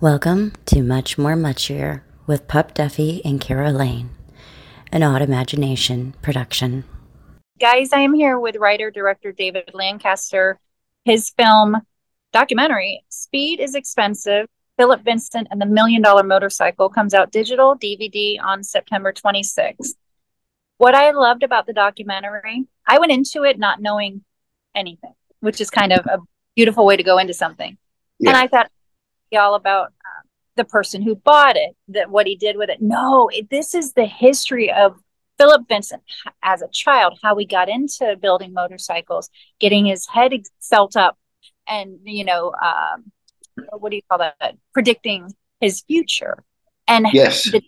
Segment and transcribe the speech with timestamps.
[0.00, 4.10] Welcome to Much More Muchier with Pup Duffy and Keira Lane,
[4.92, 6.84] an Autimagination production.
[7.58, 10.60] Guys, I am here with writer director David Lancaster.
[11.04, 11.78] His film
[12.32, 18.40] documentary, Speed is Expensive Philip Vincent and the Million Dollar Motorcycle, comes out digital DVD
[18.40, 19.94] on September 26th.
[20.76, 24.22] What I loved about the documentary, I went into it not knowing
[24.76, 26.20] anything, which is kind of a
[26.54, 27.76] beautiful way to go into something.
[28.20, 28.30] Yeah.
[28.30, 28.70] And I thought,
[29.36, 30.22] all about uh,
[30.56, 32.80] the person who bought it, that what he did with it.
[32.80, 34.98] No, it, this is the history of
[35.38, 36.02] Philip Vincent
[36.42, 39.30] as a child, how he got into building motorcycles,
[39.60, 41.16] getting his head felt up,
[41.68, 43.12] and you know, um,
[43.78, 44.56] what do you call that?
[44.72, 46.42] Predicting his future,
[46.86, 47.50] and yes.
[47.50, 47.62] The,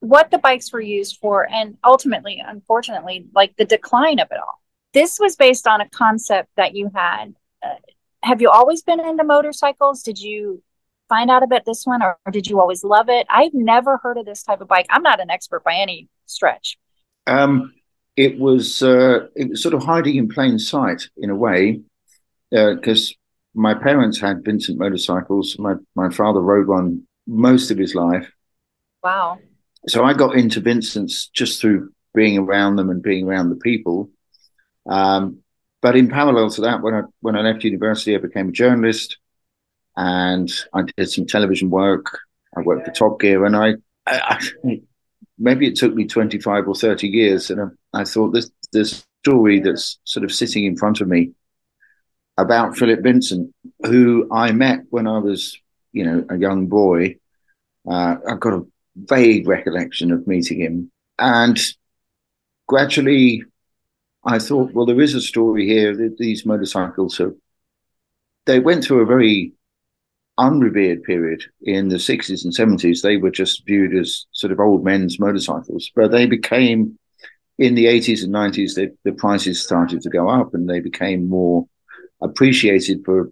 [0.00, 4.60] what the bikes were used for, and ultimately, unfortunately, like the decline of it all.
[4.92, 7.34] This was based on a concept that you had.
[7.62, 7.74] Uh,
[8.22, 10.02] have you always been into motorcycles?
[10.02, 10.62] Did you
[11.08, 13.26] find out about this one or, or, did you always love it?
[13.30, 14.86] I've never heard of this type of bike.
[14.90, 16.78] I'm not an expert by any stretch.
[17.26, 17.74] Um,
[18.16, 21.80] it was uh, it was sort of hiding in plain sight in a way
[22.50, 23.14] because uh,
[23.54, 25.56] my parents had Vincent motorcycles.
[25.58, 28.30] My my father rode one most of his life.
[29.02, 29.38] Wow.
[29.88, 34.10] So I got into Vincent's just through being around them and being around the people.
[34.88, 35.42] Um,
[35.86, 39.18] but in parallel to that, when I when I left university, I became a journalist,
[39.96, 42.06] and I did some television work.
[42.56, 44.80] I worked for Top Gear, and I, I, I
[45.38, 49.06] maybe it took me twenty five or thirty years, and I, I thought this this
[49.22, 51.34] story that's sort of sitting in front of me
[52.36, 55.56] about Philip Vincent, who I met when I was,
[55.92, 57.14] you know, a young boy.
[57.88, 61.56] Uh, I've got a vague recollection of meeting him, and
[62.66, 63.44] gradually
[64.26, 65.96] I thought, well, there is a story here.
[65.96, 67.20] That these motorcycles
[68.46, 69.52] they went through a very
[70.38, 73.02] unrevered period in the 60s and 70s.
[73.02, 76.98] They were just viewed as sort of old men's motorcycles, but they became
[77.58, 78.74] in the 80s and 90s.
[78.74, 81.66] They, the prices started to go up, and they became more
[82.20, 83.30] appreciated for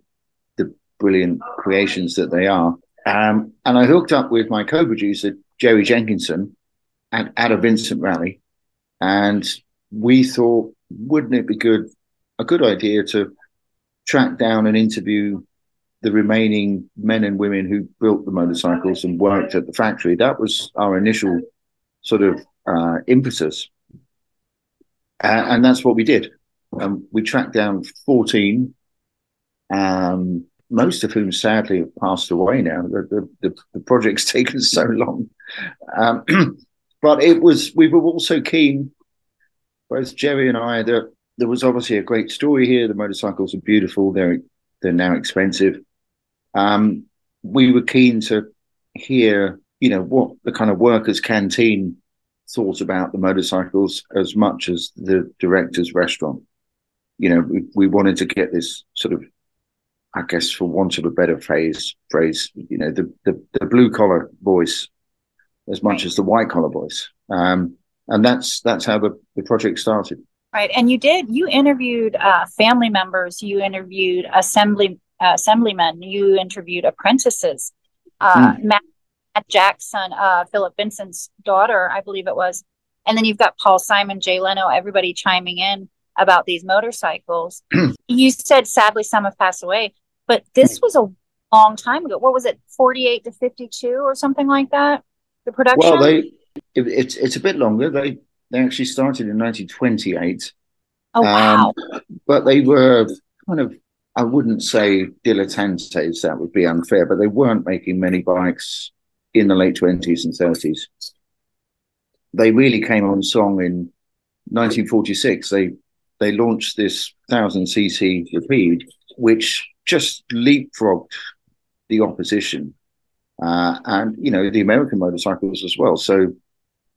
[0.57, 2.77] the brilliant creations that they are.
[3.07, 6.57] Um, and I hooked up with my co-producer Jerry Jenkinson
[7.13, 8.41] at, at a Vincent rally,
[9.01, 9.47] and
[9.91, 11.89] we thought wouldn't it be good
[12.39, 13.35] a good idea to
[14.07, 15.43] track down and interview
[16.03, 20.17] the remaining men and women who built the motorcycles and worked at the factory?
[20.17, 21.41] That was our initial
[22.03, 23.69] sort of uh, impetus,
[25.21, 26.31] and that's what we did.
[26.81, 28.75] Um, we tracked down fourteen,
[29.71, 32.83] um, most of whom sadly have passed away now.
[32.83, 35.31] The, the, the, the project's taken so long.
[35.97, 36.25] Um,
[37.03, 38.91] but it was, we were also keen
[39.95, 42.89] both Jerry and I that there was obviously a great story here.
[42.89, 44.13] The motorcycles are beautiful.
[44.13, 44.39] They're
[44.83, 45.79] they're now expensive.
[46.53, 47.05] Um,
[47.43, 48.49] we were keen to
[48.95, 51.99] hear, you know, what the kind of workers' canteen
[52.51, 56.43] thought about the motorcycles as much as the director's restaurant.
[57.19, 59.25] You know, we, we wanted to get this sort of,
[60.13, 63.91] I guess, for want of a better phrase, phrase, you know, the the, the blue
[63.93, 64.89] collar voice
[65.71, 67.11] as much as the white collar voice.
[67.31, 67.77] Um,
[68.09, 70.23] and that's that's how the, the project started.
[70.53, 76.37] Right and you did you interviewed uh, family members you interviewed assembly uh, assemblymen you
[76.37, 77.73] interviewed apprentices.
[78.21, 78.63] Uh, mm.
[78.63, 78.83] matt,
[79.49, 82.65] jackson uh, philip vincent's daughter i believe it was.
[83.07, 87.63] And then you've got paul simon jay leno everybody chiming in about these motorcycles.
[88.07, 89.95] You said sadly some have passed away
[90.27, 91.09] but this was a
[91.53, 92.19] long time ago.
[92.19, 95.05] What was it 48 to 52 or something like that
[95.45, 95.91] the production?
[95.91, 96.33] Well they
[96.75, 97.91] it, it's it's a bit longer.
[97.91, 98.19] They
[98.51, 100.53] they actually started in 1928.
[101.15, 101.73] Oh wow!
[101.93, 103.07] Um, but they were
[103.47, 103.75] kind of
[104.17, 106.23] I wouldn't say dilettantes.
[106.23, 107.07] That would be unfair.
[107.07, 108.93] But they weren't making many bikes
[109.33, 110.79] in the late 20s and 30s.
[112.33, 113.93] They really came on song in
[114.51, 115.49] 1946.
[115.51, 115.73] They
[116.21, 118.85] they launched this thousand cc Rapide,
[119.17, 121.13] which just leapfrogged
[121.89, 122.75] the opposition,
[123.43, 125.97] uh, and you know the American motorcycles as well.
[125.97, 126.35] So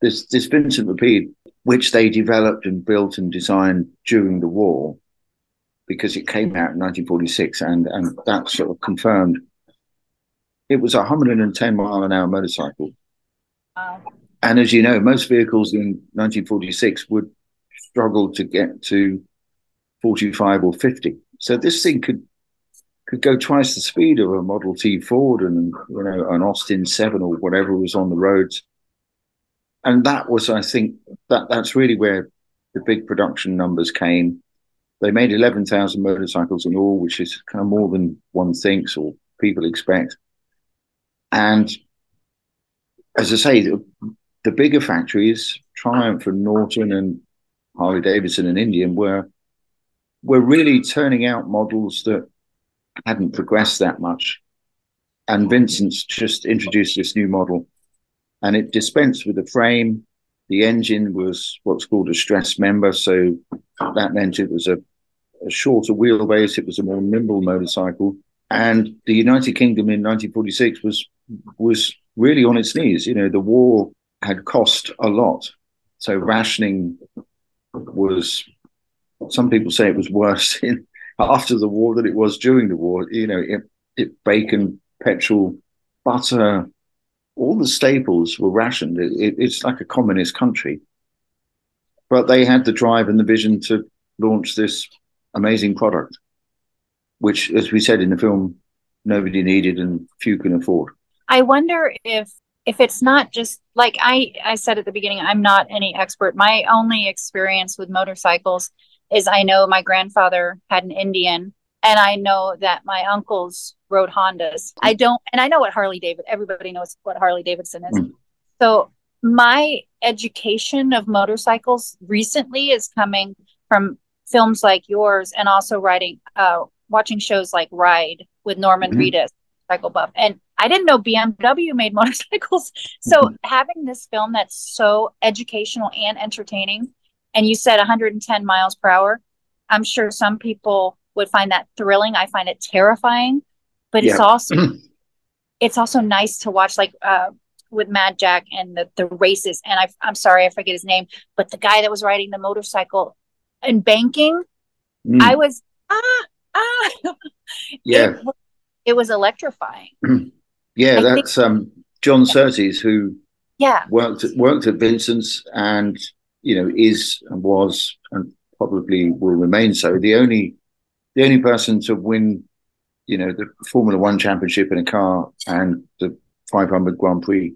[0.01, 1.29] this this Vincent Rapide,
[1.63, 4.97] which they developed and built and designed during the war,
[5.87, 9.39] because it came out in 1946, and and that sort of confirmed
[10.69, 12.91] it was a 110 mile an hour motorcycle.
[13.75, 14.01] Wow.
[14.43, 17.31] And as you know, most vehicles in 1946 would
[17.89, 19.23] struggle to get to
[20.01, 21.17] 45 or 50.
[21.39, 22.23] So this thing could
[23.07, 26.85] could go twice the speed of a Model T Ford and you know an Austin
[26.85, 28.63] Seven or whatever was on the roads
[29.83, 30.95] and that was, I think,
[31.29, 32.29] that that's really where
[32.73, 34.43] the big production numbers came.
[35.01, 38.97] They made eleven thousand motorcycles in all, which is kind of more than one thinks
[38.97, 40.17] or people expect.
[41.31, 41.71] And
[43.17, 43.85] as I say, the,
[44.43, 47.21] the bigger factories, Triumph and Norton and
[47.75, 49.29] Harley Davidson and Indian, were
[50.23, 52.27] were really turning out models that
[53.05, 54.41] hadn't progressed that much.
[55.27, 57.67] And Vincent's just introduced this new model,
[58.41, 60.05] and it dispensed with the frame.
[60.49, 63.37] The engine was what's called a stress member, so
[63.79, 64.77] that meant it was a,
[65.45, 66.57] a shorter wheelbase.
[66.57, 68.15] It was a more nimble motorcycle,
[68.49, 71.05] and the United Kingdom in 1946 was
[71.57, 73.05] was really on its knees.
[73.05, 73.91] You know, the war
[74.21, 75.49] had cost a lot,
[75.97, 76.97] so rationing
[77.73, 78.43] was.
[79.29, 80.85] Some people say it was worse in
[81.19, 83.07] after the war than it was during the war.
[83.11, 83.61] You know, it,
[83.97, 85.57] it bacon, petrol,
[86.05, 86.69] butter,
[87.37, 88.97] all the staples were rationed.
[88.99, 90.81] It, it, it's like a communist country,
[92.09, 93.89] but they had the drive and the vision to
[94.19, 94.87] launch this
[95.35, 96.17] amazing product,
[97.19, 98.55] which, as we said in the film,
[99.05, 100.93] nobody needed and few can afford.
[101.27, 102.31] I wonder if
[102.65, 106.35] if it's not just like I I said at the beginning, I'm not any expert.
[106.35, 108.71] My only experience with motorcycles
[109.11, 114.09] is I know my grandfather had an Indian and I know that my uncles rode
[114.09, 114.73] Hondas.
[114.81, 117.97] I don't, and I know what Harley David, everybody knows what Harley Davidson is.
[117.97, 118.11] Mm.
[118.61, 118.91] So
[119.21, 123.35] my education of motorcycles recently is coming
[123.67, 123.97] from
[124.27, 128.99] films like yours and also writing, uh, watching shows like Ride with Norman mm-hmm.
[128.99, 129.29] Reedus,
[129.69, 130.11] Cycle Buff.
[130.15, 132.71] And I didn't know BMW made motorcycles.
[133.01, 133.35] So mm-hmm.
[133.43, 136.93] having this film that's so educational and entertaining
[137.33, 139.21] and you said 110 miles per hour.
[139.69, 142.15] I'm sure some people would find that thrilling.
[142.15, 143.41] I find it terrifying,
[143.91, 144.11] but yeah.
[144.11, 144.55] it's also
[145.59, 147.31] it's also nice to watch, like uh,
[147.69, 149.61] with Mad Jack and the the races.
[149.65, 152.37] And I, I'm sorry, I forget his name, but the guy that was riding the
[152.37, 153.17] motorcycle
[153.61, 154.41] and banking,
[155.05, 155.21] mm.
[155.21, 156.23] I was ah
[156.55, 156.91] ah.
[157.83, 158.25] Yeah, it,
[158.85, 159.89] it was electrifying.
[160.75, 161.71] yeah, I that's think, um,
[162.01, 163.17] John Surtees who
[163.57, 165.97] yeah worked at, worked at Vincent's and
[166.43, 170.56] you know, is and was and probably will remain so the only
[171.17, 172.43] the only person to win,
[173.07, 176.15] you know, the Formula One championship in a car and the
[176.51, 177.55] 500 Grand Prix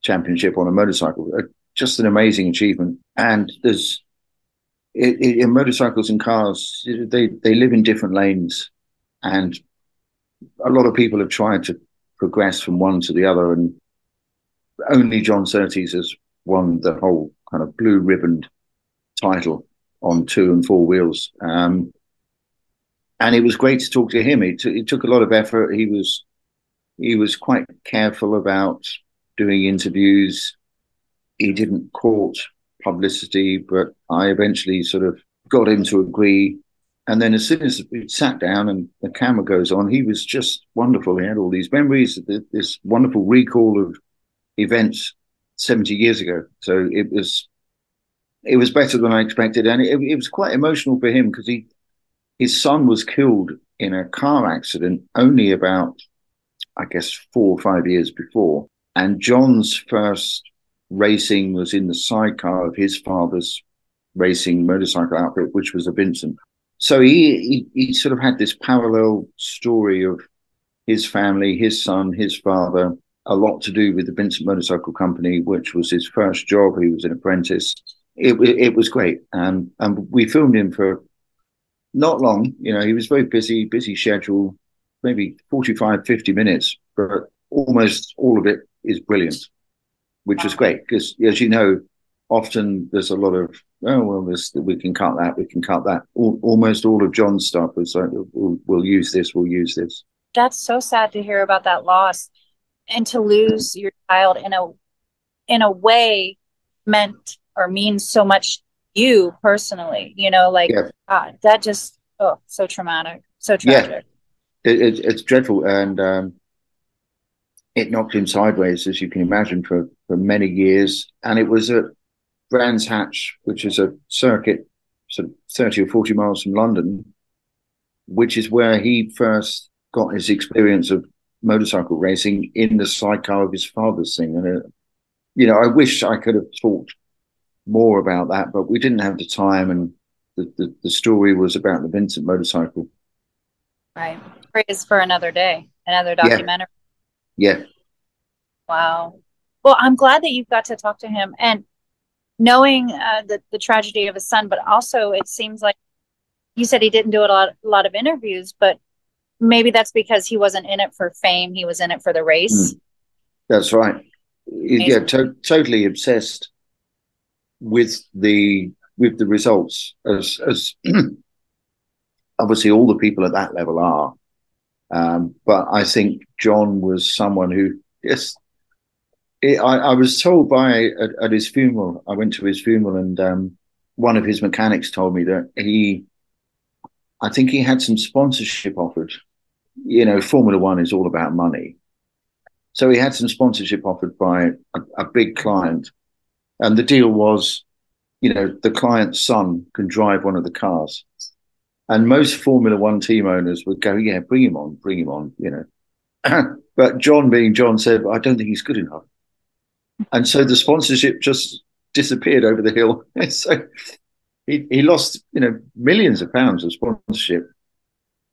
[0.00, 1.30] championship on a motorcycle.
[1.38, 1.42] Uh,
[1.74, 2.98] just an amazing achievement.
[3.14, 4.02] And there's
[4.94, 8.70] it, it, in motorcycles and cars, they they live in different lanes,
[9.22, 9.58] and
[10.64, 11.78] a lot of people have tried to
[12.18, 13.74] progress from one to the other, and
[14.88, 16.14] only John Surtees has
[16.46, 18.48] won the whole kind of blue ribboned
[19.20, 19.66] title
[20.00, 21.30] on two and four wheels.
[21.42, 21.92] Um,
[23.22, 24.42] and it was great to talk to him.
[24.42, 25.74] It, t- it took a lot of effort.
[25.74, 26.24] He was
[26.98, 28.84] he was quite careful about
[29.36, 30.56] doing interviews.
[31.38, 32.36] He didn't court
[32.82, 36.58] publicity, but I eventually sort of got him to agree.
[37.06, 40.24] And then as soon as we sat down and the camera goes on, he was
[40.24, 41.18] just wonderful.
[41.18, 42.18] He had all these memories,
[42.52, 43.96] this wonderful recall of
[44.56, 45.14] events
[45.56, 46.44] 70 years ago.
[46.60, 47.48] So it was
[48.44, 51.46] it was better than I expected, and it, it was quite emotional for him because
[51.46, 51.66] he
[52.42, 55.94] his son was killed in a car accident only about
[56.76, 58.66] I guess four or five years before,
[58.96, 60.42] and John's first
[60.90, 63.62] racing was in the sidecar of his father's
[64.16, 66.36] racing motorcycle outfit, which was a Vincent.
[66.78, 70.20] So he, he, he sort of had this parallel story of
[70.86, 72.96] his family, his son, his father,
[73.26, 76.80] a lot to do with the Vincent Motorcycle Company, which was his first job.
[76.80, 77.74] He was an apprentice.
[78.16, 79.20] It, it was great.
[79.32, 81.02] Um, and we filmed him for
[81.94, 82.54] not long.
[82.60, 84.56] You know, he was very busy, busy schedule,
[85.02, 89.36] maybe 45, 50 minutes, but almost all of it is brilliant,
[90.24, 91.80] which is great because, as you know,
[92.28, 93.54] often there's a lot of,
[93.86, 96.02] oh, well, this, we can cut that, we can cut that.
[96.14, 100.04] All, almost all of John's stuff was like, we'll, we'll use this, we'll use this.
[100.34, 102.30] That's so sad to hear about that loss
[102.88, 104.68] and to lose your child in a
[105.48, 106.38] in a way
[106.86, 108.62] meant or means so much
[108.94, 110.88] you personally you know like yeah.
[111.08, 114.04] God, that just oh so traumatic so tragic
[114.64, 114.72] yeah.
[114.72, 116.34] it, it, it's dreadful and um,
[117.74, 121.70] it knocked him sideways as you can imagine for for many years and it was
[121.70, 121.84] at
[122.50, 124.66] brands hatch which is a circuit
[125.08, 127.12] sort of 30 or 40 miles from london
[128.06, 131.04] which is where he first got his experience of
[131.42, 134.36] motorcycle racing in the sidecar of his father's thing.
[134.36, 134.68] And, uh,
[135.34, 136.94] you know, I wish I could have talked
[137.66, 139.70] more about that, but we didn't have the time.
[139.70, 139.92] And
[140.36, 142.88] the, the, the story was about the Vincent motorcycle.
[143.96, 144.20] Right.
[144.52, 146.66] Praise for another day, another documentary.
[147.36, 147.58] Yeah.
[147.58, 147.64] yeah.
[148.68, 149.20] Wow.
[149.62, 151.64] Well, I'm glad that you've got to talk to him and
[152.38, 155.76] knowing uh, the, the tragedy of his son, but also it seems like
[156.56, 158.78] you said he didn't do a lot, a lot of interviews, but
[159.40, 162.22] maybe that's because he wasn't in it for fame he was in it for the
[162.22, 162.80] race mm.
[163.48, 164.02] That's right.
[164.46, 166.48] Yeah, to- totally obsessed
[167.62, 170.74] with the with the results, as as
[172.38, 174.14] obviously all the people at that level are.
[174.90, 178.36] Um, but I think John was someone who, yes,
[179.40, 182.04] it, I, I, was told by at, at, his funeral.
[182.06, 183.56] I went to his funeral, and um,
[183.94, 186.04] one of his mechanics told me that he,
[187.22, 189.12] I think he had some sponsorship offered.
[189.82, 191.76] You know, Formula One is all about money,
[192.74, 195.90] so he had some sponsorship offered by a, a big client,
[196.60, 197.64] and the deal was,
[198.20, 201.04] you know, the client's son can drive one of the cars.
[201.88, 205.32] And most Formula One team owners would go, yeah, bring him on, bring him on,
[205.38, 206.56] you know.
[206.76, 209.02] but John, being John, said, I don't think he's good enough.
[210.12, 211.62] And so the sponsorship just
[211.94, 213.04] disappeared over the hill.
[213.28, 213.66] so
[214.46, 217.50] he, he lost, you know, millions of pounds of sponsorship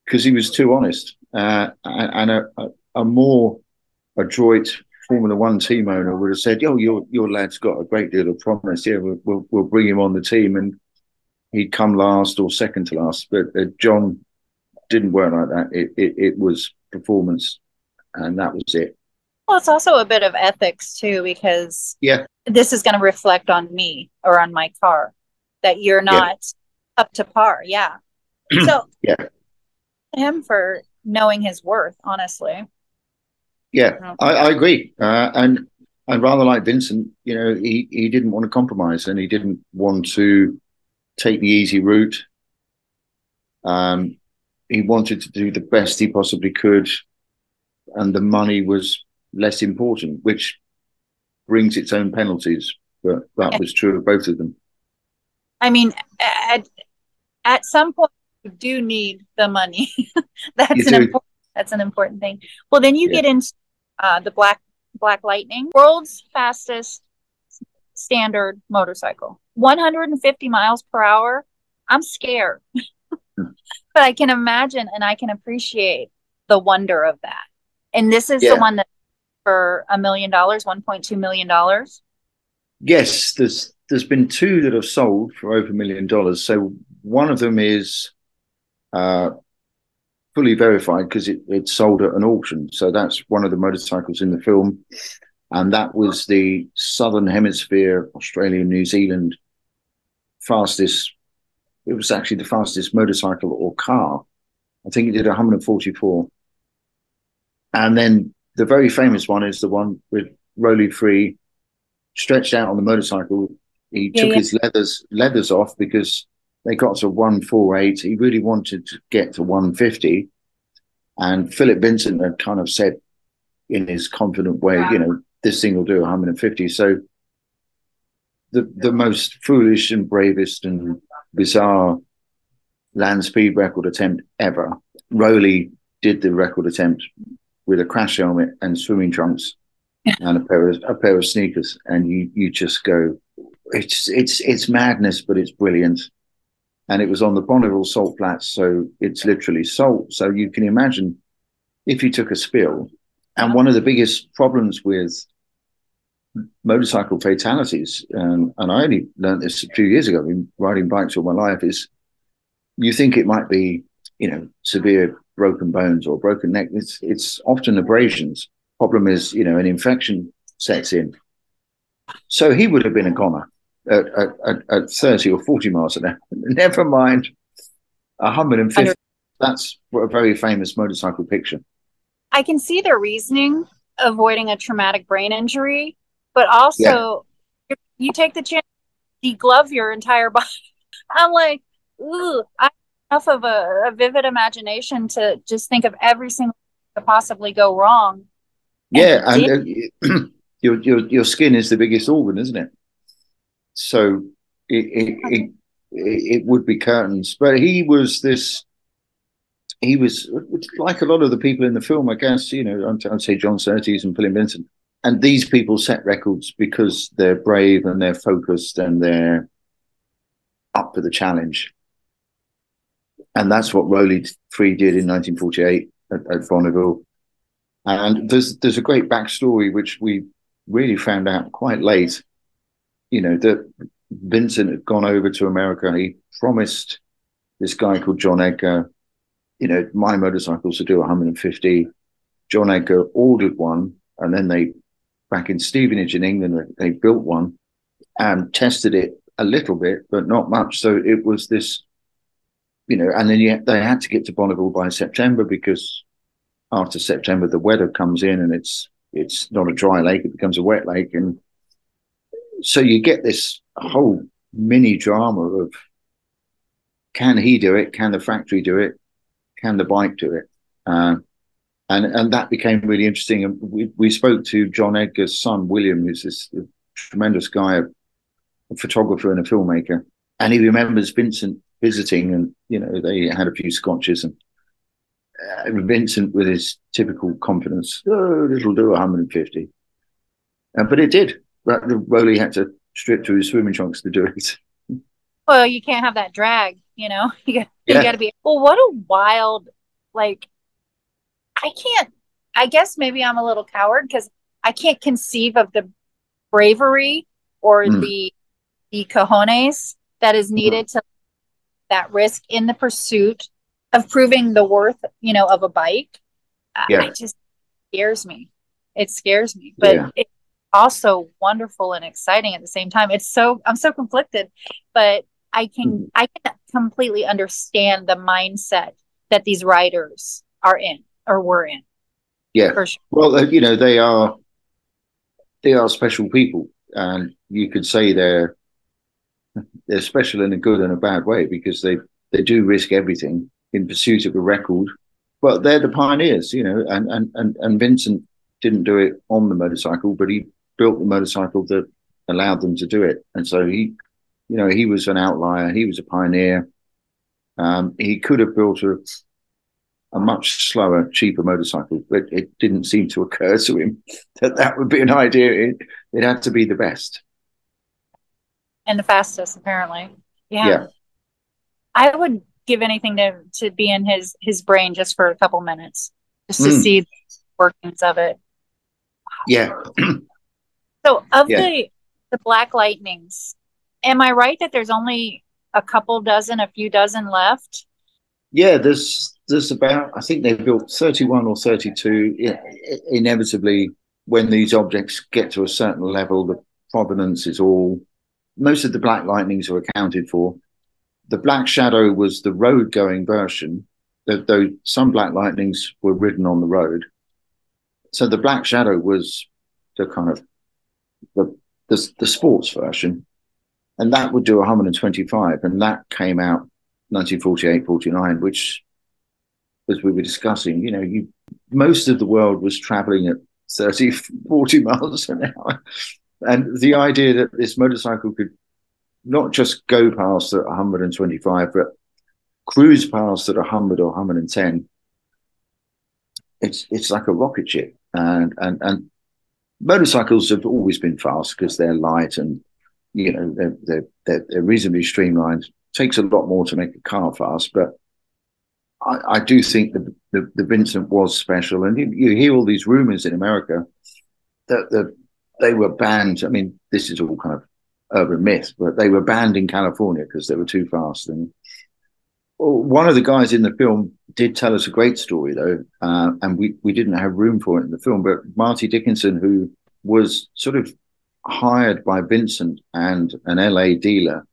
[0.05, 1.15] because he was too honest.
[1.33, 3.59] Uh, and a, a, a, more
[4.17, 8.11] adroit Formula One team owner would have said, "Yo, your your lad's got a great
[8.11, 8.85] deal of promise.
[8.85, 10.79] Yeah, we'll, we'll, we'll bring him on the team." And
[11.51, 13.27] he'd come last or second to last.
[13.31, 14.23] But uh, John
[14.89, 15.77] didn't work like that.
[15.77, 17.59] It, it, it was performance,
[18.13, 18.95] and that was it.
[19.47, 23.49] Well, it's also a bit of ethics too, because yeah, this is going to reflect
[23.49, 25.13] on me or on my car
[25.63, 26.37] that you're not
[26.97, 27.01] yeah.
[27.01, 27.61] up to par.
[27.65, 27.97] Yeah.
[28.65, 29.15] so yeah,
[30.15, 32.67] him for knowing his worth, honestly.
[33.71, 35.67] Yeah, I, I agree, uh, and
[36.07, 39.63] and rather like Vincent, you know, he he didn't want to compromise, and he didn't
[39.73, 40.59] want to
[41.17, 42.23] take the easy route.
[43.63, 44.17] Um,
[44.69, 46.89] he wanted to do the best he possibly could,
[47.95, 50.57] and the money was less important, which
[51.47, 52.73] brings its own penalties.
[53.03, 54.55] But that was true of both of them.
[55.61, 56.67] I mean, at
[57.45, 58.11] at some point,
[58.43, 59.91] you do need the money.
[60.55, 62.41] that's you an important, that's an important thing.
[62.71, 63.21] Well, then you yeah.
[63.21, 63.53] get into
[63.97, 64.61] uh, the black
[64.95, 67.01] Black Lightning, world's fastest
[67.93, 69.39] standard motorcycle.
[69.55, 71.45] 150 miles per hour,
[71.87, 72.61] I'm scared.
[73.35, 73.53] but
[73.95, 76.09] I can imagine and I can appreciate
[76.47, 77.43] the wonder of that.
[77.93, 78.55] And this is yeah.
[78.55, 78.87] the one that
[79.43, 82.01] for a million dollars, 1.2 million dollars.
[82.81, 86.43] Yes, there's there's been two that have sold for over a million dollars.
[86.43, 88.11] So one of them is
[88.93, 89.31] uh,
[90.35, 92.69] fully verified because it, it sold at an auction.
[92.71, 94.85] So that's one of the motorcycles in the film.
[95.51, 99.35] And that was the Southern Hemisphere, Australia, New Zealand
[100.41, 101.13] fastest.
[101.85, 104.23] It was actually the fastest motorcycle or car.
[104.85, 106.27] I think it did 144.
[107.73, 111.37] And then the very famous one is the one with Rollie Free
[112.15, 113.49] stretched out on the motorcycle.
[113.91, 114.37] He yeah, took yeah.
[114.37, 116.27] his leathers leathers off because
[116.69, 117.99] they got to 148.
[117.99, 120.27] He really wanted to get to 150.
[121.17, 122.97] And Philip Vincent had kind of said
[123.69, 124.91] in his confident way, wow.
[124.91, 126.69] you know, this thing will do 150.
[126.69, 126.99] So
[128.51, 131.01] the the most foolish and bravest and
[131.33, 131.97] bizarre
[132.93, 134.77] land speed record attempt ever.
[135.11, 135.71] Rollie
[136.03, 137.03] did the record attempt
[137.65, 139.55] with a crash helmet and swimming trunks
[140.05, 143.17] and a pair of a pair of sneakers, and you you just go,
[143.71, 145.99] it's it's it's madness, but it's brilliant.
[146.89, 150.11] And it was on the Bonneville salt flats, so it's literally salt.
[150.11, 151.17] So you can imagine
[151.85, 152.89] if you took a spill.
[153.37, 155.13] And one of the biggest problems with
[156.63, 160.19] motorcycle fatalities, um, and I only learned this a few years ago.
[160.19, 161.63] I've been riding bikes all my life.
[161.63, 161.87] Is
[162.77, 163.83] you think it might be,
[164.17, 166.69] you know, severe broken bones or broken neck.
[166.73, 168.49] It's it's often abrasions.
[168.79, 171.15] Problem is, you know, an infection sets in.
[172.27, 173.49] So he would have been a goner
[173.89, 174.05] at,
[174.45, 176.19] at, at 30 or 40 miles an hour.
[176.31, 177.27] Never mind
[178.17, 178.93] 150.
[179.39, 181.61] That's a very famous motorcycle picture.
[182.31, 183.65] I can see their reasoning
[183.97, 185.97] avoiding a traumatic brain injury
[186.33, 187.25] but also
[187.69, 187.75] yeah.
[187.97, 188.65] you take the chance
[189.23, 190.47] to deglove your entire body.
[191.11, 191.61] I'm like,
[192.01, 192.71] ooh, I have
[193.11, 197.51] enough of a, a, vivid imagination to just think of every single thing that possibly
[197.51, 198.25] go wrong.
[198.91, 200.07] Yeah, and, uh,
[200.61, 202.71] your your your skin is the biggest organ, isn't it?
[203.81, 204.23] So
[204.67, 205.51] it it, it
[205.91, 208.63] it would be curtains, but he was this.
[209.81, 210.29] He was
[210.77, 212.51] like a lot of the people in the film, I guess.
[212.51, 214.67] You know, I'd say John Surtees and Philip Vincent
[215.03, 219.49] and these people set records because they're brave and they're focused and they're
[220.75, 221.73] up for the challenge.
[223.35, 227.01] And that's what Rollie Free did in 1948 at, at Bonneville.
[227.85, 230.25] And there's there's a great backstory which we
[230.67, 232.21] really found out quite late.
[233.11, 233.71] You know that
[234.11, 235.95] Vincent had gone over to America.
[235.95, 236.99] He promised
[237.59, 238.91] this guy called John Edgar,
[239.59, 241.87] you know, my motorcycles to do 150.
[242.49, 244.73] John Edgar ordered one, and then they
[245.29, 246.75] back in Stevenage in England.
[246.77, 247.57] They built one
[248.17, 250.79] and tested it a little bit, but not much.
[250.79, 251.83] So it was this,
[252.87, 256.03] you know, and then yet they had to get to Bonneville by September because
[256.71, 260.57] after September the weather comes in and it's it's not a dry lake; it becomes
[260.57, 261.39] a wet lake, and
[262.61, 264.21] so you get this whole
[264.53, 265.73] mini drama of
[267.13, 267.93] can he do it?
[267.93, 268.93] Can the factory do it?
[269.57, 270.49] Can the bike do it?
[270.85, 271.15] Uh,
[271.89, 273.43] and and that became really interesting.
[273.43, 276.49] And we, we spoke to John Edgar's son, William, who's this
[276.95, 277.79] tremendous guy,
[278.71, 280.05] a photographer and a filmmaker.
[280.39, 284.35] And he remembers Vincent visiting, and you know they had a few scotches, and
[285.57, 289.69] uh, Vincent with his typical confidence, oh, it'll do 150.
[290.77, 291.41] Uh, but it did.
[291.69, 294.57] The Rollie had to strip to his swimming trunks to do it.
[295.47, 297.31] Well, you can't have that drag, you know.
[297.45, 297.97] You got, yeah.
[297.97, 298.31] you got to be.
[298.43, 299.69] Well, what a wild,
[300.13, 300.47] like,
[301.57, 302.13] I can't.
[302.55, 304.29] I guess maybe I'm a little coward because
[304.63, 305.89] I can't conceive of the
[306.51, 307.25] bravery
[307.61, 308.01] or mm.
[308.01, 308.33] the
[308.91, 310.91] the cojones that is needed mm.
[310.93, 311.01] to
[311.89, 313.49] that risk in the pursuit
[313.93, 316.19] of proving the worth, you know, of a bike.
[316.87, 317.03] Yeah.
[317.03, 317.35] It just
[317.91, 318.49] scares me.
[318.95, 320.09] It scares me, but yeah.
[320.15, 320.31] it's
[320.73, 323.11] also wonderful and exciting at the same time.
[323.11, 324.51] It's so I'm so conflicted,
[324.93, 326.05] but I can mm-hmm.
[326.15, 328.91] I can completely understand the mindset
[329.29, 331.81] that these writers are in or were in.
[332.53, 332.73] Yeah.
[332.73, 332.87] Sure.
[333.11, 334.35] Well, you know, they are
[335.63, 338.55] they are special people, and you could say they're
[339.87, 341.97] they're special in a good and a bad way because they
[342.31, 344.87] they do risk everything in pursuit of a record.
[345.41, 348.23] But they're the pioneers, you know, and and and, and Vincent
[348.61, 350.45] didn't do it on the motorcycle, but he
[350.79, 351.87] built the motorcycle that
[352.27, 353.23] allowed them to do it.
[353.35, 353.93] And so he,
[354.47, 355.71] you know, he was an outlier.
[355.71, 356.67] He was a pioneer.
[357.59, 358.97] Um, he could have built a
[360.11, 364.01] a much slower, cheaper motorcycle, but it didn't seem to occur to him
[364.41, 365.69] that that would be an idea.
[365.69, 365.77] It,
[366.13, 367.21] it had to be the best
[368.89, 370.09] and the fastest, apparently.
[370.49, 370.67] Yeah.
[370.67, 370.87] yeah.
[371.93, 375.61] I would give anything to to be in his his brain just for a couple
[375.61, 376.11] minutes,
[376.49, 376.81] just to mm.
[376.81, 377.07] see the
[377.57, 378.37] workings of it.
[379.47, 379.69] Yeah.
[381.05, 381.61] so of yeah.
[381.61, 381.91] the
[382.31, 383.55] the black lightnings,
[384.03, 387.85] am I right that there's only a couple dozen, a few dozen left?
[388.51, 392.35] Yeah, there's there's about I think they've built 31 or 32.
[393.11, 393.89] Inevitably,
[394.25, 398.01] when these objects get to a certain level, the provenance is all
[398.57, 400.55] most of the black lightnings are accounted for
[401.29, 403.87] the Black Shadow was the road going version,
[404.25, 407.05] though some Black Lightnings were ridden on the road.
[408.11, 409.47] So the Black Shadow was
[409.97, 410.43] the kind of
[411.35, 411.55] the,
[411.87, 413.25] the, the sports version,
[413.97, 416.69] and that would do 125, and that came out
[417.09, 418.83] 1948, 49, which,
[419.89, 421.27] as we were discussing, you know, you
[421.71, 423.37] most of the world was traveling at
[423.71, 425.83] 30, 40 miles an hour.
[426.41, 428.51] And the idea that this motorcycle could
[429.25, 431.87] not just go past at 125, but
[432.65, 434.87] cruise past at 100 or 110.
[436.61, 439.09] It's it's like a rocket ship, and and and
[439.81, 442.61] motorcycles have always been fast because they're light and
[443.13, 445.67] you know they're, they're they're, they're reasonably streamlined.
[445.93, 447.89] Takes a lot more to make a car fast, but
[449.01, 452.65] I, I do think the, the, the Vincent was special, and you, you hear all
[452.65, 453.85] these rumors in America
[454.67, 455.15] that the
[455.59, 456.43] they were banned.
[456.43, 457.63] I mean, this is all kind of
[458.13, 461.29] urban myth, but they were banned in California because they were too fast.
[461.29, 461.53] And
[462.57, 466.31] one of the guys in the film did tell us a great story, though, uh,
[466.41, 468.23] and we, we didn't have room for it in the film.
[468.23, 469.69] But Marty Dickerson, who
[470.05, 470.93] was sort of
[471.45, 474.47] hired by Vincent and an LA dealer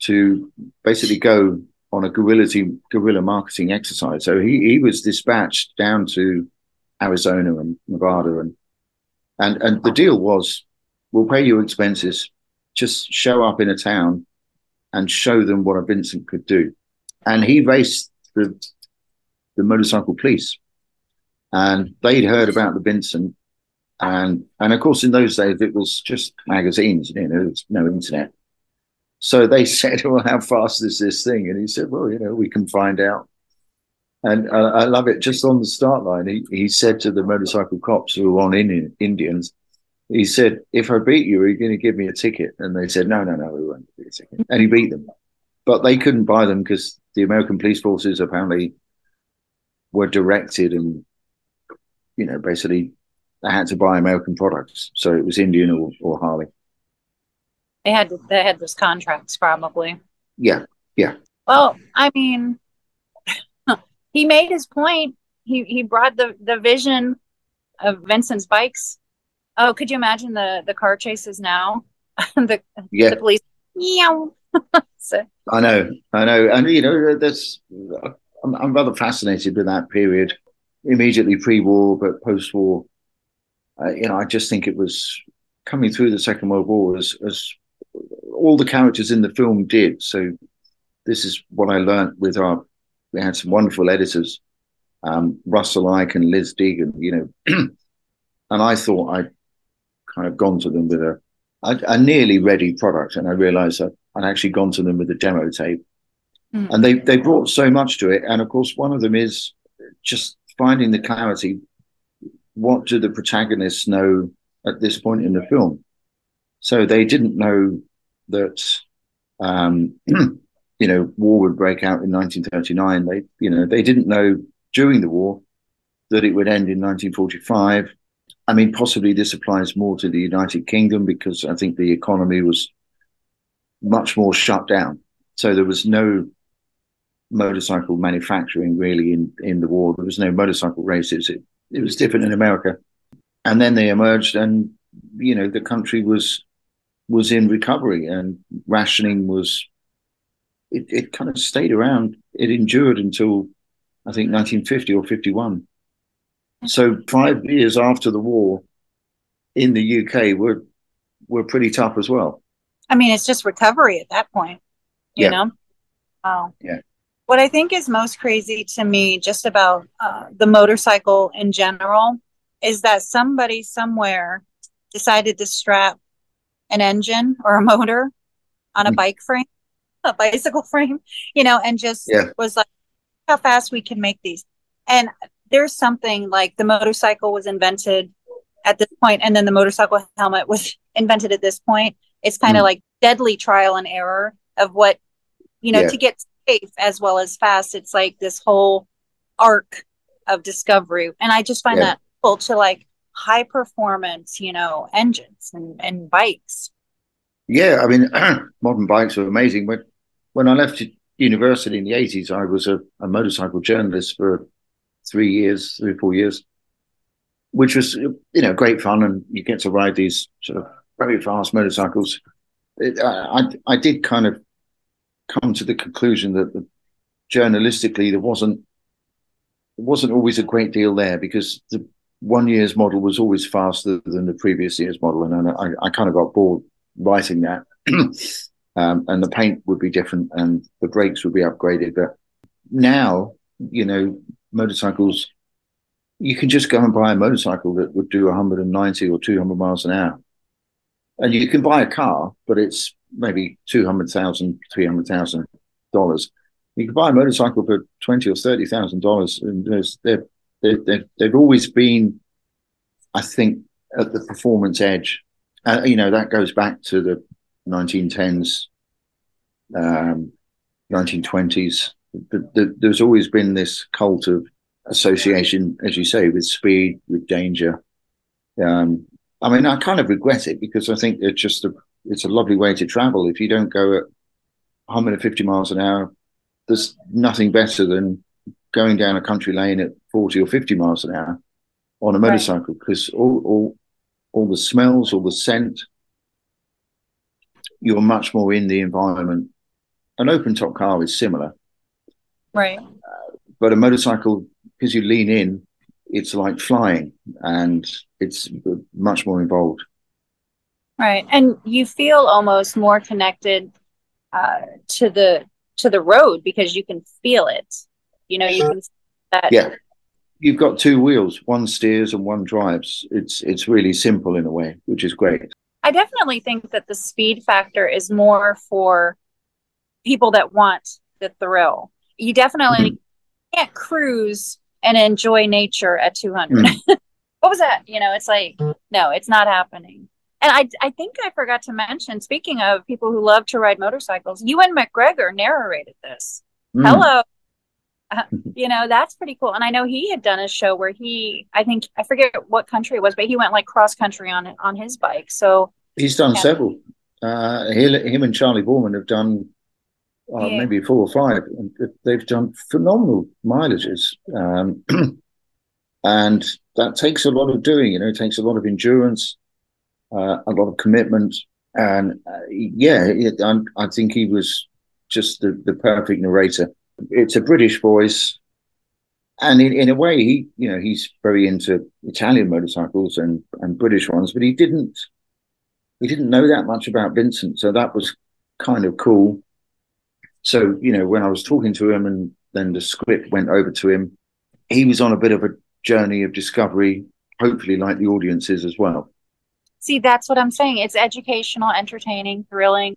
[0.00, 0.52] to
[0.84, 2.46] basically go on a guerrilla
[2.90, 4.26] guerrilla marketing exercise.
[4.26, 6.46] So he, he was dispatched down to
[7.02, 8.54] Arizona and Nevada and
[9.38, 10.64] and and the deal was
[11.12, 12.30] we'll pay your expenses
[12.74, 14.26] just show up in a town
[14.92, 16.74] and show them what a Vincent could do.
[17.24, 18.58] And he raced the
[19.56, 20.58] the motorcycle police,
[21.52, 23.34] and they'd heard about the Vincent,
[24.00, 27.64] and and of course in those days it was just magazines, you know, there was
[27.68, 28.32] no internet.
[29.22, 32.34] So they said, "Well, how fast is this thing?" And he said, "Well, you know,
[32.34, 33.28] we can find out."
[34.24, 35.20] And I, I love it.
[35.20, 38.54] Just on the start line, he, he said to the motorcycle cops who were on
[38.54, 39.52] Indian, Indians,
[40.08, 42.76] he said, "If I beat you, are you going to give me a ticket?" And
[42.76, 45.06] they said, "No, no, no, we won't give you a ticket." And he beat them,
[45.64, 48.74] but they couldn't buy them because the American police forces apparently
[49.92, 51.04] were directed and,
[52.16, 52.92] you know, basically
[53.42, 54.90] they had to buy American products.
[54.94, 56.46] So it was Indian or, or Harley.
[57.84, 60.00] They had they had those contracts probably.
[60.38, 61.14] Yeah, yeah.
[61.46, 62.60] Well, I mean,
[64.12, 65.16] he made his point.
[65.44, 67.16] He he brought the the vision
[67.80, 68.98] of Vincent's bikes
[69.56, 71.84] Oh, could you imagine the the car chases now?
[72.36, 73.10] the, yeah.
[73.10, 73.40] the police.
[73.74, 74.34] Meow.
[74.98, 77.60] so, I know, I know, and you know, that's
[78.44, 80.34] I'm, I'm rather fascinated with that period,
[80.84, 82.84] immediately pre-war, but post-war.
[83.80, 85.20] Uh, you know, I just think it was
[85.64, 87.48] coming through the Second World War as as
[88.34, 90.02] all the characters in the film did.
[90.02, 90.32] So
[91.06, 92.64] this is what I learned with our.
[93.12, 94.40] We had some wonderful editors,
[95.02, 96.92] um, Russell Ike and Liz Deegan.
[96.96, 97.28] You know,
[98.50, 99.30] and I thought I'd
[100.14, 101.20] kind of gone to them with a,
[101.62, 105.10] a, a nearly ready product, and I realised that I'd actually gone to them with
[105.10, 105.84] a demo tape,
[106.54, 106.68] mm.
[106.70, 108.22] and they they brought so much to it.
[108.26, 109.52] And of course, one of them is
[110.02, 111.60] just finding the clarity.
[112.54, 114.30] What do the protagonists know
[114.66, 115.84] at this point in the film?
[116.60, 117.80] So they didn't know
[118.28, 118.62] that,
[119.40, 123.06] um, you know, war would break out in 1939.
[123.06, 124.36] They, you know, they didn't know
[124.74, 125.40] during the war
[126.10, 127.88] that it would end in 1945
[128.48, 132.42] I mean, possibly this applies more to the United Kingdom because I think the economy
[132.42, 132.68] was
[133.80, 135.00] much more shut down.
[135.36, 136.28] So there was no
[137.32, 139.94] motorcycle manufacturing really in, in the war.
[139.96, 141.28] There was no motorcycle races.
[141.28, 142.76] It, it was different in America.
[143.44, 144.70] And then they emerged and,
[145.16, 146.44] you know, the country was
[147.08, 149.66] was in recovery and rationing was
[150.70, 152.16] it, it kind of stayed around.
[152.34, 153.48] It endured until
[154.06, 155.66] I think 1950 or 51.
[156.66, 158.62] So five years after the war
[159.54, 160.64] in the UK were
[161.28, 162.42] were pretty tough as well.
[162.88, 164.60] I mean, it's just recovery at that point,
[165.14, 165.30] you yeah.
[165.30, 165.50] know.
[166.24, 166.80] Oh, yeah.
[167.32, 172.18] What I think is most crazy to me, just about uh, the motorcycle in general,
[172.62, 174.44] is that somebody somewhere
[174.92, 175.98] decided to strap
[176.68, 178.10] an engine or a motor
[178.74, 178.96] on a mm.
[178.96, 179.46] bike frame,
[180.04, 181.00] a bicycle frame,
[181.34, 182.32] you know, and just yeah.
[182.36, 182.66] was like,
[183.26, 184.44] how fast we can make these.
[184.86, 185.08] And
[185.50, 188.12] there's something like the motorcycle was invented
[188.66, 192.58] at this point and then the motorcycle helmet was invented at this point it's kind
[192.58, 192.64] of mm.
[192.64, 194.98] like deadly trial and error of what
[195.62, 195.88] you know yeah.
[195.88, 197.74] to get safe as well as fast.
[197.74, 198.86] It's like this whole
[199.38, 199.84] arc
[200.26, 201.10] of discovery.
[201.20, 201.84] And i just find yeah.
[201.84, 206.70] that cool to like high performance you know engines and, and bikes.
[207.48, 208.08] Yeah i mean
[208.62, 209.66] modern bikes are amazing.
[209.66, 209.84] When
[210.32, 210.82] when i left
[211.18, 214.46] university in the 80s i was a, a motorcycle journalist for
[215.06, 216.44] three years, three or four years,
[217.50, 220.66] which was you know great fun, and you get to ride these sort of
[220.98, 222.20] very fast motorcycles.
[222.78, 224.40] It, I I did kind of
[225.28, 226.66] come to the conclusion that the,
[227.32, 228.60] journalistically there wasn't
[229.76, 231.86] there wasn't always a great deal there because the
[232.22, 236.08] one year's model was always faster than the previous year's model, and I, I kind
[236.08, 236.62] of got bored
[236.96, 237.64] writing that.
[238.76, 241.96] um, and the paint would be different, and the brakes would be upgraded.
[241.96, 242.16] But
[242.70, 244.20] now, you know,
[244.52, 245.26] motorcycles,
[246.20, 249.84] you can just go and buy a motorcycle that would do 190 or 200 miles
[249.84, 250.20] an hour.
[251.18, 256.30] And you can buy a car, but it's maybe $200,000, $300,000.
[256.76, 259.66] You can buy a motorcycle for twenty or thirty thousand dollars, and
[260.02, 260.24] they're,
[260.62, 262.18] they're, they've always been,
[263.12, 263.58] I think,
[263.98, 265.22] at the performance edge.
[265.66, 267.22] Uh, you know that goes back to the
[267.68, 268.68] 1910s,
[269.76, 270.32] um,
[270.90, 271.90] 1920s,
[272.52, 274.46] there's always been this cult of
[274.86, 277.82] association, as you say, with speed, with danger.
[278.62, 279.06] Um,
[279.40, 281.72] I mean, I kind of regret it because I think it's just a
[282.04, 283.28] it's a lovely way to travel.
[283.28, 284.04] If you don't go at
[284.86, 286.12] 150 miles an hour,
[286.68, 288.22] there's nothing better than
[288.72, 291.40] going down a country lane at 40 or 50 miles an hour
[292.00, 293.76] on a motorcycle because all, all
[294.32, 295.82] all the smells, all the scent,
[297.80, 299.50] you're much more in the environment.
[300.18, 301.54] An open top car is similar,
[302.54, 302.78] Right.
[302.78, 304.46] Uh, but a motorcycle,
[304.78, 305.66] because you lean in,
[306.06, 308.48] it's like flying and it's
[308.94, 309.82] much more involved.
[310.98, 311.26] Right.
[311.30, 313.72] And you feel almost more connected
[314.32, 315.44] uh, to the
[315.78, 317.74] to the road because you can feel it.
[318.28, 318.80] You know, you can
[319.32, 319.74] that Yeah.
[320.38, 323.06] You've got two wheels, one steers and one drives.
[323.10, 325.52] It's it's really simple in a way, which is great.
[325.84, 329.16] I definitely think that the speed factor is more for
[330.04, 330.88] people that want
[331.20, 333.56] the thrill you definitely mm-hmm.
[333.58, 336.64] can't cruise and enjoy nature at 200.
[336.64, 336.92] Mm-hmm.
[337.40, 337.82] what was that?
[337.86, 338.58] You know, it's like,
[338.90, 340.08] no, it's not happening.
[340.42, 343.78] And I, I think I forgot to mention, speaking of people who love to ride
[343.78, 346.42] motorcycles, Ewan McGregor narrated this.
[346.76, 346.88] Mm.
[346.88, 347.22] Hello.
[348.10, 348.22] Uh,
[348.54, 349.54] you know, that's pretty cool.
[349.54, 352.66] And I know he had done a show where he, I think, I forget what
[352.66, 355.30] country it was, but he went like cross country on on his bike.
[355.30, 356.40] So he's done yeah.
[356.40, 356.80] several.
[357.22, 359.48] Uh, he, him and Charlie Boorman have done
[360.34, 360.58] uh, yeah.
[360.58, 361.44] maybe four or five.
[361.56, 361.70] And
[362.04, 364.16] they've done phenomenal mileages.
[364.34, 364.84] Um,
[366.04, 366.44] and
[366.76, 369.36] that takes a lot of doing, you know, it takes a lot of endurance.
[370.14, 371.34] Uh, a lot of commitment,
[371.74, 373.40] and uh, yeah, it,
[373.76, 374.68] I think he was
[375.08, 376.70] just the, the perfect narrator.
[377.10, 378.38] It's a British voice,
[379.40, 383.78] and in, in a way, he you know he's very into Italian motorcycles and and
[383.78, 384.98] British ones, but he didn't
[386.00, 388.16] he didn't know that much about Vincent, so that was
[388.58, 389.42] kind of cool.
[390.42, 393.70] So you know, when I was talking to him, and then the script went over
[393.70, 394.18] to him,
[394.68, 395.50] he was on a bit of a
[395.84, 397.04] journey of discovery,
[397.40, 399.11] hopefully, like the audiences as well.
[399.82, 400.78] See, that's what I'm saying.
[400.78, 402.94] It's educational, entertaining, thrilling,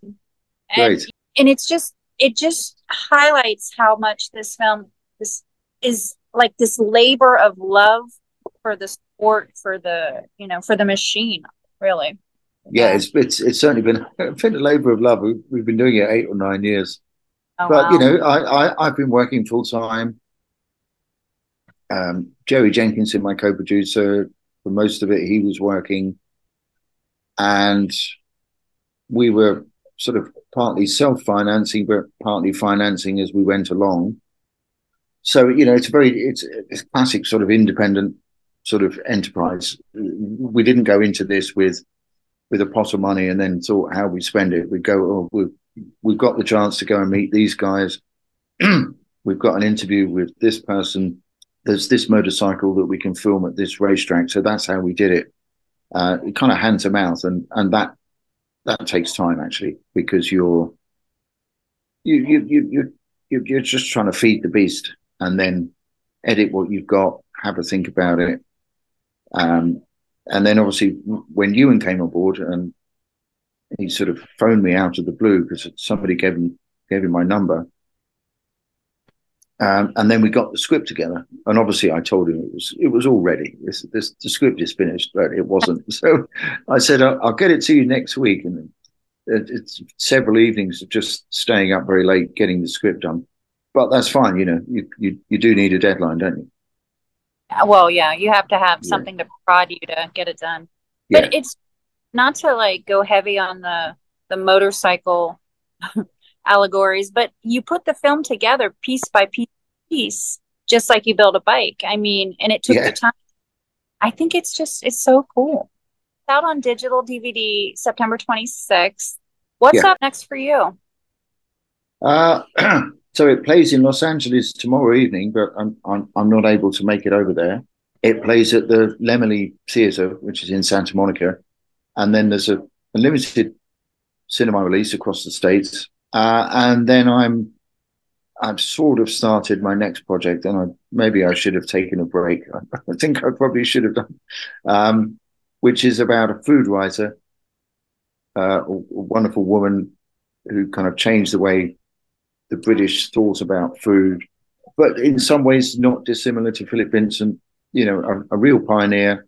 [0.69, 1.09] and, Great.
[1.35, 5.41] and it's just it just highlights how much this film this
[5.81, 8.03] is like this labor of love
[8.61, 11.41] for the sport, for the you know, for the machine,
[11.81, 12.19] really.
[12.69, 15.21] Yeah, it's it's it's certainly been been a labour of love.
[15.21, 16.99] We've, we've been doing it eight or nine years,
[17.57, 17.91] oh, but wow.
[17.93, 20.19] you know, I, I I've been working full time.
[21.89, 24.29] Um, Jerry Jenkinson, my co-producer,
[24.61, 26.19] for most of it, he was working,
[27.37, 27.91] and
[29.09, 29.65] we were
[29.97, 34.21] sort of partly self-financing, but partly financing as we went along.
[35.21, 38.15] So you know, it's a very it's, a classic sort of independent
[38.63, 39.77] sort of enterprise.
[39.93, 41.83] We didn't go into this with
[42.49, 44.69] with a pot of money and then thought how we spend it.
[44.69, 47.99] We go, oh, we've, we've got the chance to go and meet these guys.
[49.23, 51.21] we've got an interview with this person.
[51.63, 54.29] There's this motorcycle that we can film at this racetrack.
[54.29, 55.33] So that's how we did it.
[55.93, 57.95] Uh, kind of hand to mouth, and and that
[58.65, 60.73] that takes time actually because you're
[62.03, 62.93] you you you
[63.29, 65.71] you you're just trying to feed the beast and then
[66.23, 68.43] edit what you've got, have a think about it,
[69.33, 69.81] um,
[70.27, 70.89] and then obviously
[71.33, 72.73] when Ewan came on board and
[73.79, 76.57] he sort of phoned me out of the blue because somebody gave him
[76.89, 77.67] gave him my number.
[79.61, 82.75] Um, and then we got the script together, and obviously I told him it was
[82.77, 83.55] it was all ready.
[83.63, 85.85] This, this the script is finished, but it wasn't.
[85.93, 86.27] So
[86.67, 88.69] I said I'll, I'll get it to you next week, and
[89.27, 93.25] it, it's several evenings of just staying up very late getting the script done.
[93.73, 94.59] But that's fine, you know.
[94.69, 96.51] You you, you do need a deadline, don't you?
[97.65, 100.67] well yeah you have to have something to prod you to get it done
[101.09, 101.21] yeah.
[101.21, 101.55] but it's
[102.13, 103.95] not to like go heavy on the
[104.29, 105.39] the motorcycle
[106.45, 109.47] allegories but you put the film together piece by piece
[109.89, 112.89] piece just like you build a bike i mean and it took yeah.
[112.89, 113.11] the time
[114.01, 115.69] i think it's just it's so cool
[116.21, 119.17] it's out on digital dvd september 26th
[119.59, 119.91] what's yeah.
[119.91, 120.77] up next for you
[122.01, 122.43] uh
[123.15, 126.85] So it plays in Los Angeles tomorrow evening, but I'm I'm, I'm not able to
[126.85, 127.63] make it over there.
[128.03, 131.37] It plays at the Laemmle Theatre, which is in Santa Monica,
[131.95, 133.55] and then there's a, a limited
[134.27, 135.87] cinema release across the states.
[136.15, 137.51] Uh, and then I'm
[138.41, 142.05] I've sort of started my next project, and I maybe I should have taken a
[142.05, 142.43] break.
[142.73, 144.19] I think I probably should have done,
[144.63, 145.19] um,
[145.59, 147.17] which is about a food writer,
[148.37, 149.91] uh, a wonderful woman
[150.45, 151.75] who kind of changed the way
[152.49, 154.23] the British thought about food,
[154.77, 157.41] but in some ways not dissimilar to Philip Vincent.
[157.73, 157.99] You know,
[158.31, 159.27] a, a real pioneer,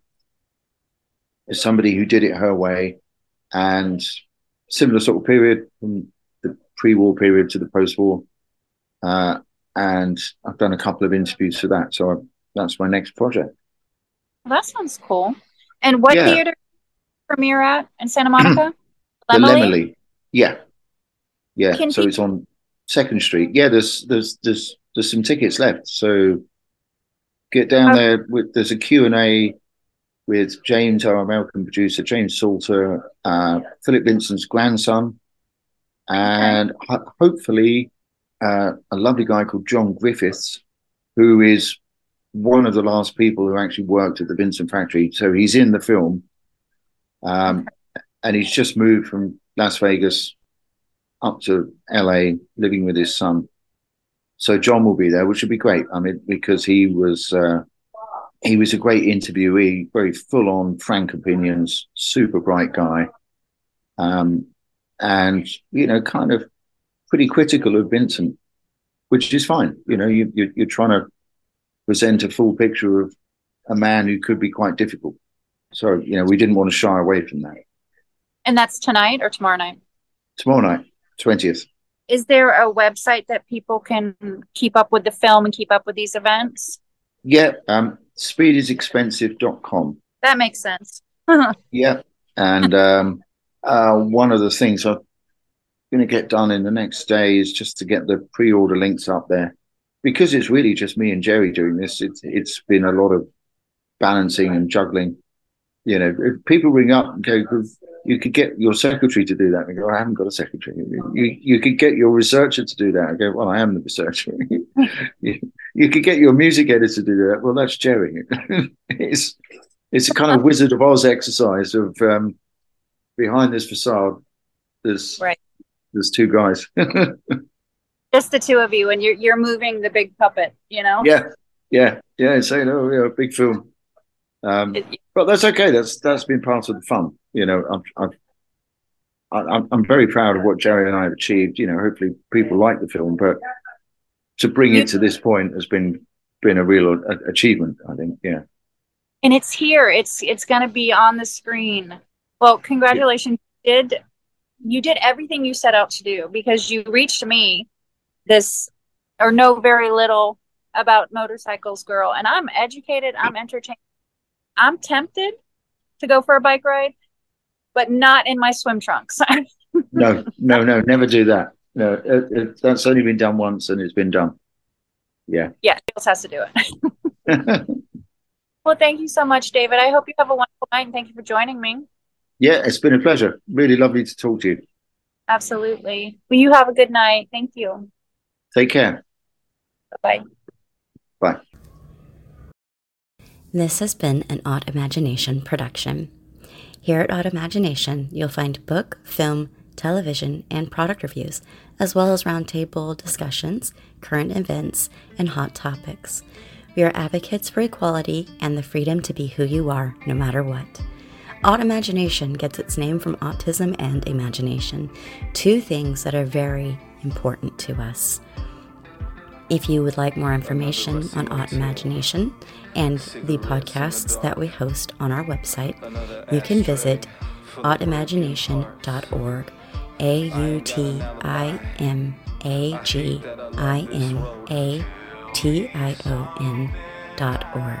[1.52, 3.00] somebody who did it her way,
[3.52, 4.02] and
[4.70, 6.10] similar sort of period from
[6.78, 8.22] pre-war period to the post-war.
[9.02, 9.38] Uh,
[9.76, 12.14] and I've done a couple of interviews for that, so I,
[12.54, 13.54] that's my next project.
[14.44, 15.34] Well, that sounds cool.
[15.82, 16.30] And what yeah.
[16.30, 16.54] theater
[17.28, 18.72] premiere at in Santa Monica?
[19.28, 19.94] the Laemmle.
[20.32, 20.56] Yeah,
[21.54, 21.76] yeah.
[21.76, 22.46] Can so it's on
[22.86, 23.50] Second Street.
[23.54, 25.86] Yeah, there's there's there's there's some tickets left.
[25.86, 26.42] So
[27.52, 28.26] get down there.
[28.28, 29.54] With, there's a Q and A
[30.26, 35.18] with James, our American producer, James Salter, uh, Philip Vincent's grandson,
[36.08, 37.90] and ho- hopefully
[38.40, 40.62] uh, a lovely guy called John Griffiths,
[41.16, 41.76] who is
[42.32, 45.10] one of the last people who actually worked at the Vincent factory.
[45.12, 46.24] So he's in the film,
[47.22, 47.66] um,
[48.22, 50.34] and he's just moved from Las Vegas
[51.20, 53.48] up to LA living with his son.
[54.36, 55.84] So John will be there, which would be great.
[55.92, 57.64] I mean, because he was uh,
[58.42, 63.08] he was a great interviewee, very full on, frank opinions, super bright guy,
[63.98, 64.46] um,
[65.00, 66.44] and you know, kind of
[67.08, 68.38] pretty critical of Vincent,
[69.08, 69.76] which is fine.
[69.86, 71.06] You know, you, you you're trying to
[71.86, 73.14] present a full picture of
[73.68, 75.14] a man who could be quite difficult.
[75.72, 77.56] So you know, we didn't want to shy away from that.
[78.44, 79.80] And that's tonight or tomorrow night?
[80.38, 80.86] Tomorrow night.
[81.20, 81.66] 20th.
[82.08, 84.14] Is there a website that people can
[84.54, 86.78] keep up with the film and keep up with these events?
[87.22, 89.98] Yeah, um, speedisexpensive.com.
[90.22, 91.02] That makes sense.
[91.70, 92.02] yeah.
[92.36, 93.22] And um,
[93.62, 94.98] uh, one of the things I'm
[95.92, 98.76] going to get done in the next day is just to get the pre order
[98.76, 99.54] links up there.
[100.02, 103.28] Because it's really just me and Jerry doing this, it's, it's been a lot of
[103.98, 105.16] balancing and juggling
[105.84, 107.42] You know, if people ring up and go,
[108.04, 109.66] you could get your secretary to do that.
[109.66, 110.76] And go, I haven't got a secretary.
[110.78, 113.08] You, you could get your researcher to do that.
[113.08, 114.32] I go, well, I am the researcher.
[115.20, 117.40] you, you could get your music editor to do that.
[117.42, 118.22] Well, that's Jerry.
[118.88, 119.36] it's
[119.90, 122.34] it's a kind of Wizard of Oz exercise of um,
[123.18, 124.14] behind this facade.
[124.84, 125.38] There's right.
[125.92, 126.66] There's two guys.
[128.14, 130.54] Just the two of you, and you're you're moving the big puppet.
[130.70, 131.02] You know.
[131.04, 131.24] Yeah,
[131.70, 132.40] yeah, yeah.
[132.40, 133.72] So you know, yeah, big film.
[134.42, 135.70] Um, it, but that's okay.
[135.70, 137.18] That's that's been part of the fun.
[137.34, 138.18] You know, I've, I've
[139.30, 141.58] I'm, I'm very proud of what Jerry and I have achieved.
[141.58, 143.36] You know, hopefully people like the film, but
[144.38, 146.06] to bring it to this point has been
[146.40, 147.78] been a real achievement.
[147.88, 148.42] I think, yeah.
[149.22, 149.90] And it's here.
[149.90, 152.00] It's it's going to be on the screen.
[152.40, 153.38] Well, congratulations!
[153.62, 153.76] Yeah.
[153.76, 154.04] You did
[154.64, 157.68] you did everything you set out to do because you reached me
[158.26, 158.68] this
[159.20, 160.38] or know very little
[160.74, 163.14] about motorcycles, girl, and I'm educated.
[163.16, 163.78] I'm entertained.
[164.56, 165.34] I'm tempted
[166.00, 166.94] to go for a bike ride,
[167.74, 169.18] but not in my swim trunks.
[169.92, 171.52] no, no, no, never do that.
[171.74, 174.38] No, it, it, that's only been done once and it's been done.
[175.26, 175.50] Yeah.
[175.62, 177.68] Yeah, Jules has to do it.
[178.64, 179.78] well, thank you so much, David.
[179.78, 181.84] I hope you have a wonderful night and thank you for joining me.
[182.38, 183.40] Yeah, it's been a pleasure.
[183.52, 184.62] Really lovely to talk to you.
[185.28, 186.18] Absolutely.
[186.30, 187.28] Well, you have a good night.
[187.30, 187.90] Thank you.
[188.54, 189.04] Take care.
[190.02, 190.22] Bye.
[191.20, 191.40] Bye.
[193.52, 196.10] This has been an Autimagination production.
[196.80, 201.42] Here at Autimagination, you'll find book, film, television, and product reviews,
[201.78, 206.22] as well as roundtable discussions, current events, and hot topics.
[206.76, 210.42] We are advocates for equality and the freedom to be who you are, no matter
[210.42, 210.80] what.
[211.44, 214.90] Autimagination gets its name from autism and imagination,
[215.34, 218.20] two things that are very important to us.
[219.48, 222.32] If you would like more information on Autimagination
[222.74, 225.76] and the podcasts that we host on our website,
[226.32, 227.06] you can visit
[227.56, 229.52] autimagination.org.
[230.00, 233.20] A U T I M A G
[233.56, 234.16] I N
[234.50, 234.84] A
[235.34, 236.72] T I O N
[237.16, 237.80] dot org.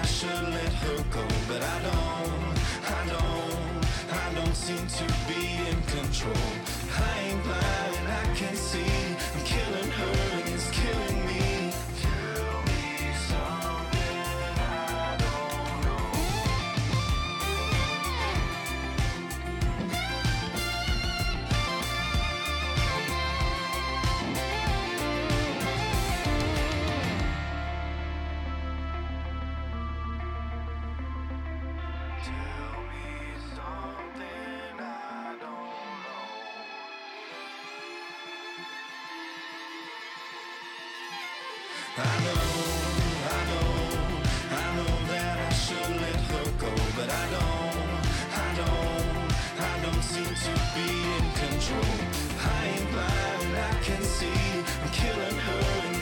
[0.00, 2.56] I should let her go, but I don't,
[2.88, 6.46] I don't, I don't seem to be in control.
[6.96, 9.09] I ain't blind, I can see
[50.74, 51.96] be in control.
[52.40, 54.32] I ain't blind, I can see
[54.82, 55.99] I'm killing her.